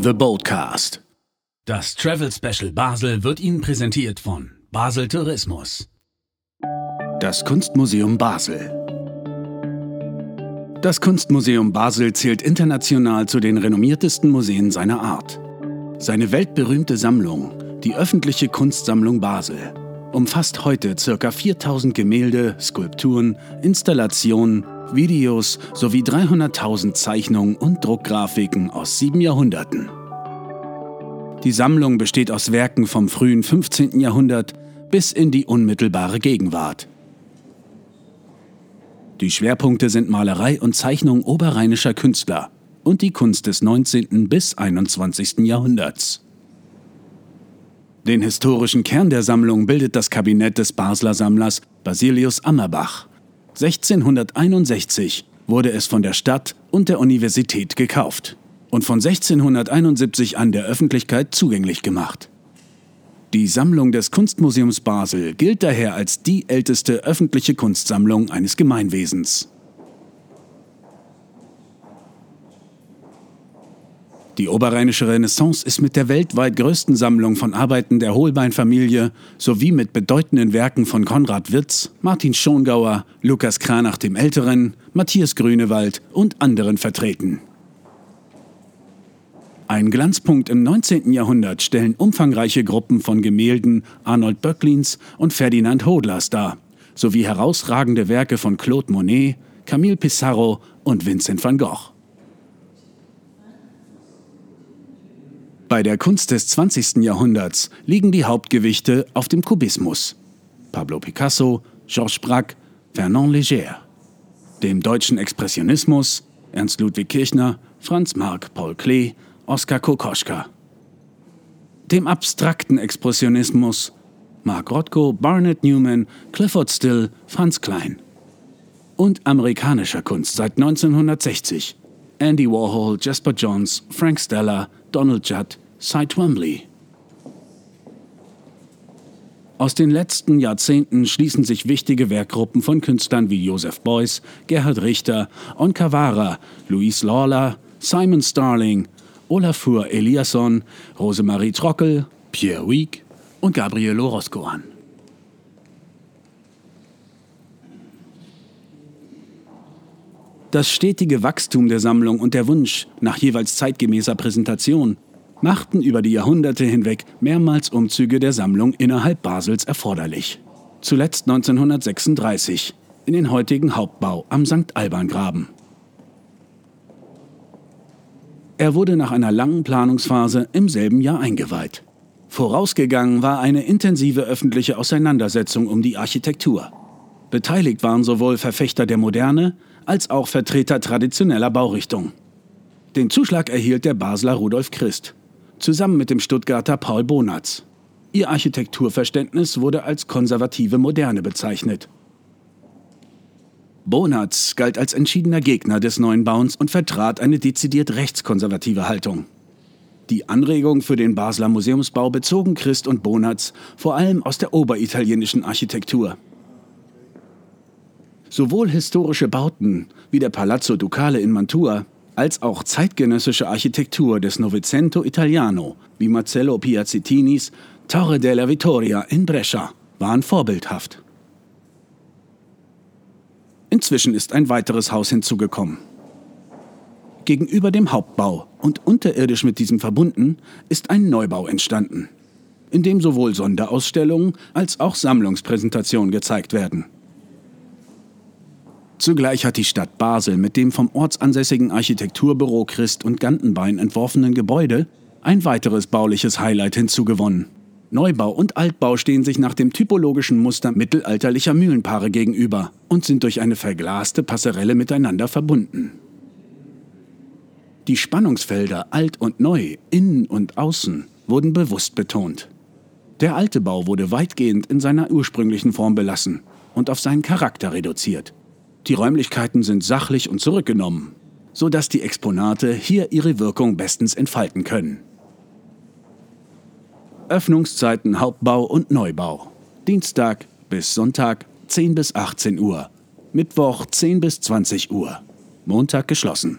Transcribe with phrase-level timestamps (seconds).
[0.00, 1.02] The Boldcast.
[1.64, 5.88] Das Travel Special Basel wird Ihnen präsentiert von Basel Tourismus.
[7.18, 8.70] Das Kunstmuseum Basel.
[10.82, 15.40] Das Kunstmuseum Basel zählt international zu den renommiertesten Museen seiner Art.
[15.98, 19.74] Seine weltberühmte Sammlung, die öffentliche Kunstsammlung Basel,
[20.12, 21.32] umfasst heute ca.
[21.32, 29.88] 4000 Gemälde, Skulpturen, Installationen, Videos sowie 300.000 Zeichnungen und Druckgrafiken aus sieben Jahrhunderten.
[31.44, 34.00] Die Sammlung besteht aus Werken vom frühen 15.
[34.00, 34.54] Jahrhundert
[34.90, 36.88] bis in die unmittelbare Gegenwart.
[39.20, 42.50] Die Schwerpunkte sind Malerei und Zeichnung oberrheinischer Künstler
[42.84, 44.28] und die Kunst des 19.
[44.28, 45.38] bis 21.
[45.38, 46.24] Jahrhunderts.
[48.06, 53.07] Den historischen Kern der Sammlung bildet das Kabinett des Basler Sammlers Basilius Ammerbach.
[53.60, 58.36] 1661 wurde es von der Stadt und der Universität gekauft
[58.70, 62.28] und von 1671 an der Öffentlichkeit zugänglich gemacht.
[63.34, 69.48] Die Sammlung des Kunstmuseums Basel gilt daher als die älteste öffentliche Kunstsammlung eines Gemeinwesens.
[74.38, 79.92] Die oberrheinische Renaissance ist mit der weltweit größten Sammlung von Arbeiten der Holbein-Familie sowie mit
[79.92, 86.78] bedeutenden Werken von Konrad Wirz, Martin Schongauer, Lukas Kranach dem Älteren, Matthias Grünewald und anderen
[86.78, 87.40] vertreten.
[89.66, 91.12] Ein Glanzpunkt im 19.
[91.12, 96.58] Jahrhundert stellen umfangreiche Gruppen von Gemälden Arnold Böcklins und Ferdinand Hodlers dar,
[96.94, 99.34] sowie herausragende Werke von Claude Monet,
[99.66, 101.97] Camille Pissarro und Vincent van Gogh.
[105.68, 107.02] Bei der Kunst des 20.
[107.02, 110.16] Jahrhunderts liegen die Hauptgewichte auf dem Kubismus.
[110.72, 112.56] Pablo Picasso, Georges Braque,
[112.94, 113.76] Fernand Léger.
[114.62, 120.46] Dem deutschen Expressionismus, Ernst Ludwig Kirchner, Franz Marc, Paul Klee, Oskar Kokoschka.
[121.92, 123.92] Dem abstrakten Expressionismus,
[124.44, 128.00] Mark Rothko, Barnett Newman, Clifford Still, Franz Klein.
[128.96, 131.76] Und amerikanischer Kunst seit 1960,
[132.20, 136.64] Andy Warhol, Jasper Johns, Frank Stella, Donald Judd, Cy Twombly.
[139.58, 145.28] Aus den letzten Jahrzehnten schließen sich wichtige Werkgruppen von Künstlern wie Joseph Beuys, Gerhard Richter,
[145.56, 148.88] On Cavara, Louise Lawler, Simon Starling,
[149.28, 150.64] Olafur Eliasson,
[150.98, 153.04] Rosemarie Trockel, Pierre Wieck
[153.40, 154.64] und Gabriel Orozco an.
[160.50, 164.96] Das stetige Wachstum der Sammlung und der Wunsch nach jeweils zeitgemäßer Präsentation
[165.42, 170.40] machten über die Jahrhunderte hinweg mehrmals Umzüge der Sammlung innerhalb Basels erforderlich.
[170.80, 172.74] Zuletzt 1936
[173.06, 174.74] in den heutigen Hauptbau am St.
[174.74, 175.48] Alban-Graben.
[178.58, 181.84] Er wurde nach einer langen Planungsphase im selben Jahr eingeweiht.
[182.28, 186.72] Vorausgegangen war eine intensive öffentliche Auseinandersetzung um die Architektur.
[187.30, 189.56] Beteiligt waren sowohl Verfechter der Moderne
[189.86, 192.12] als auch Vertreter traditioneller Baurichtung.
[192.96, 195.14] Den Zuschlag erhielt der Basler Rudolf Christ,
[195.58, 197.64] zusammen mit dem Stuttgarter Paul Bonatz.
[198.12, 201.88] Ihr Architekturverständnis wurde als konservative Moderne bezeichnet.
[203.84, 209.26] Bonatz galt als entschiedener Gegner des neuen Bauens und vertrat eine dezidiert rechtskonservative Haltung.
[210.10, 215.44] Die Anregung für den Basler Museumsbau bezogen Christ und Bonatz vor allem aus der oberitalienischen
[215.44, 216.16] Architektur.
[218.30, 221.86] Sowohl historische Bauten wie der Palazzo Ducale in Mantua
[222.18, 227.52] als auch zeitgenössische Architektur des Novecento Italiano wie Marcello Piazzetinis
[227.86, 229.70] Torre della Vittoria in Brescia
[230.00, 231.00] waren vorbildhaft.
[233.70, 235.78] Inzwischen ist ein weiteres Haus hinzugekommen.
[237.24, 242.08] Gegenüber dem Hauptbau und unterirdisch mit diesem verbunden ist ein Neubau entstanden,
[242.72, 246.86] in dem sowohl Sonderausstellungen als auch Sammlungspräsentationen gezeigt werden.
[248.98, 254.88] Zugleich hat die Stadt Basel mit dem vom ortsansässigen Architekturbüro Christ und Gantenbein entworfenen Gebäude
[255.22, 257.46] ein weiteres bauliches Highlight hinzugewonnen.
[257.90, 263.40] Neubau und Altbau stehen sich nach dem typologischen Muster mittelalterlicher Mühlenpaare gegenüber und sind durch
[263.40, 265.92] eine verglaste Passerelle miteinander verbunden.
[267.86, 272.48] Die Spannungsfelder alt und neu, innen und außen wurden bewusst betont.
[273.20, 276.42] Der alte Bau wurde weitgehend in seiner ursprünglichen Form belassen
[276.74, 278.34] und auf seinen Charakter reduziert.
[278.88, 281.14] Die Räumlichkeiten sind sachlich und zurückgenommen,
[281.52, 285.00] sodass die Exponate hier ihre Wirkung bestens entfalten können.
[287.28, 289.52] Öffnungszeiten Hauptbau und Neubau.
[289.86, 292.88] Dienstag bis Sonntag 10 bis 18 Uhr.
[293.34, 295.20] Mittwoch 10 bis 20 Uhr.
[295.66, 296.58] Montag geschlossen.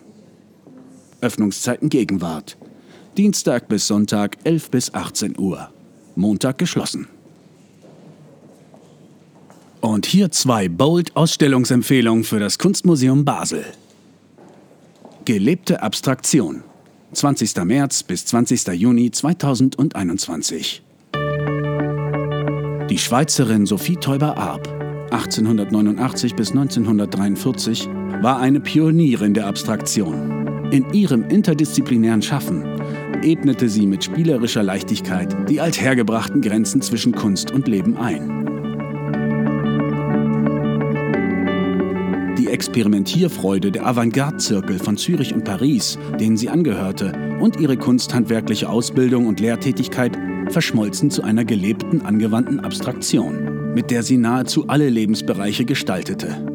[1.22, 2.58] Öffnungszeiten Gegenwart.
[3.18, 5.72] Dienstag bis Sonntag 11 bis 18 Uhr.
[6.16, 7.08] Montag geschlossen.
[9.82, 13.64] Und hier zwei Bold-Ausstellungsempfehlungen für das Kunstmuseum Basel.
[15.24, 16.64] Gelebte Abstraktion.
[17.14, 17.56] 20.
[17.64, 18.68] März bis 20.
[18.74, 20.84] Juni 2021.
[22.90, 24.68] Die Schweizerin Sophie Teuber-Arp,
[25.12, 27.88] 1889 bis 1943,
[28.22, 30.72] war eine Pionierin der Abstraktion.
[30.72, 32.66] In ihrem interdisziplinären Schaffen
[33.24, 38.49] ebnete sie mit spielerischer Leichtigkeit die althergebrachten Grenzen zwischen Kunst und Leben ein.
[42.50, 49.28] Die Experimentierfreude der Avantgarde-Zirkel von Zürich und Paris, denen sie angehörte, und ihre kunsthandwerkliche Ausbildung
[49.28, 50.18] und Lehrtätigkeit
[50.50, 56.49] verschmolzen zu einer gelebten, angewandten Abstraktion, mit der sie nahezu alle Lebensbereiche gestaltete.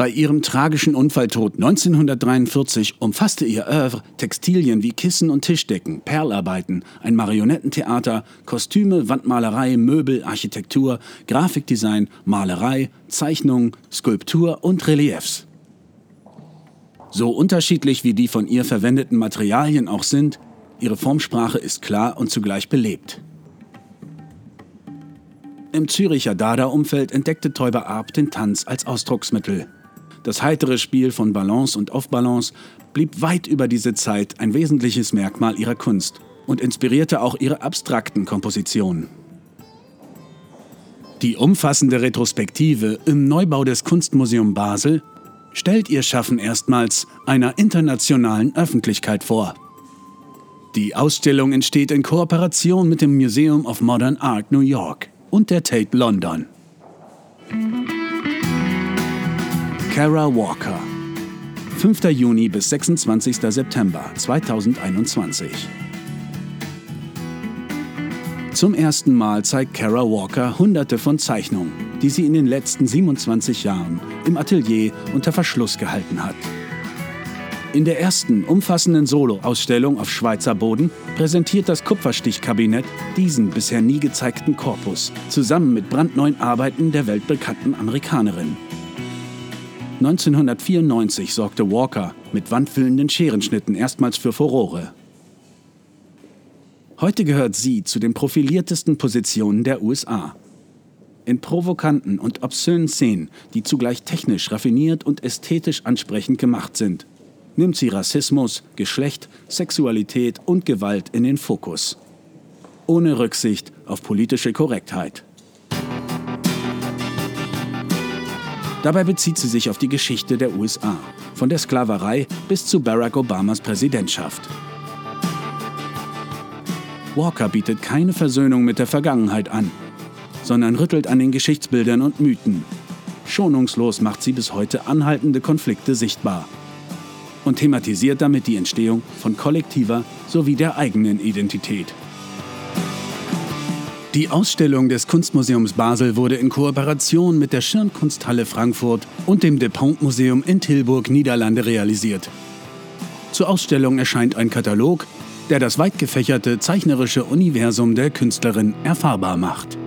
[0.00, 7.14] Bei ihrem tragischen Unfalltod 1943 umfasste ihr Oeuvre Textilien wie Kissen und Tischdecken, Perlarbeiten, ein
[7.14, 15.46] Marionettentheater, Kostüme, Wandmalerei, Möbel, Architektur, Grafikdesign, Malerei, Zeichnung, Skulptur und Reliefs.
[17.10, 20.40] So unterschiedlich wie die von ihr verwendeten Materialien auch sind,
[20.80, 23.20] ihre Formsprache ist klar und zugleich belebt.
[25.72, 29.68] Im Züricher Dada-Umfeld entdeckte Teuber Arp den Tanz als Ausdrucksmittel.
[30.22, 32.52] Das heitere Spiel von Balance und Off-Balance
[32.92, 38.24] blieb weit über diese Zeit ein wesentliches Merkmal ihrer Kunst und inspirierte auch ihre abstrakten
[38.24, 39.08] Kompositionen.
[41.22, 45.02] Die umfassende Retrospektive im Neubau des Kunstmuseum Basel
[45.52, 49.54] stellt ihr Schaffen erstmals einer internationalen Öffentlichkeit vor.
[50.76, 55.62] Die Ausstellung entsteht in Kooperation mit dem Museum of Modern Art New York und der
[55.62, 56.46] Tate London.
[59.94, 60.78] Kara Walker.
[61.78, 62.04] 5.
[62.04, 63.38] Juni bis 26.
[63.48, 65.50] September 2021.
[68.52, 73.64] Zum ersten Mal zeigt Kara Walker hunderte von Zeichnungen, die sie in den letzten 27
[73.64, 76.36] Jahren im Atelier unter Verschluss gehalten hat.
[77.72, 82.84] In der ersten umfassenden Solo-Ausstellung auf Schweizer Boden präsentiert das Kupferstichkabinett
[83.16, 88.56] diesen bisher nie gezeigten Korpus zusammen mit brandneuen Arbeiten der weltbekannten Amerikanerin
[90.00, 94.94] 1994 sorgte Walker mit wandfüllenden Scherenschnitten erstmals für Furore.
[97.02, 100.34] Heute gehört sie zu den profiliertesten Positionen der USA.
[101.26, 107.06] In provokanten und obszönen Szenen, die zugleich technisch raffiniert und ästhetisch ansprechend gemacht sind,
[107.56, 111.98] nimmt sie Rassismus, Geschlecht, Sexualität und Gewalt in den Fokus.
[112.86, 115.24] Ohne Rücksicht auf politische Korrektheit.
[118.82, 120.96] Dabei bezieht sie sich auf die Geschichte der USA,
[121.34, 124.48] von der Sklaverei bis zu Barack Obamas Präsidentschaft.
[127.14, 129.70] Walker bietet keine Versöhnung mit der Vergangenheit an,
[130.42, 132.64] sondern rüttelt an den Geschichtsbildern und Mythen.
[133.26, 136.48] Schonungslos macht sie bis heute anhaltende Konflikte sichtbar
[137.44, 141.92] und thematisiert damit die Entstehung von kollektiver sowie der eigenen Identität.
[144.14, 150.02] Die Ausstellung des Kunstmuseums Basel wurde in Kooperation mit der Schirnkunsthalle Frankfurt und dem Depont
[150.02, 152.28] Museum in Tilburg, Niederlande realisiert.
[153.30, 155.06] Zur Ausstellung erscheint ein Katalog,
[155.48, 159.79] der das weit gefächerte zeichnerische Universum der Künstlerin erfahrbar macht.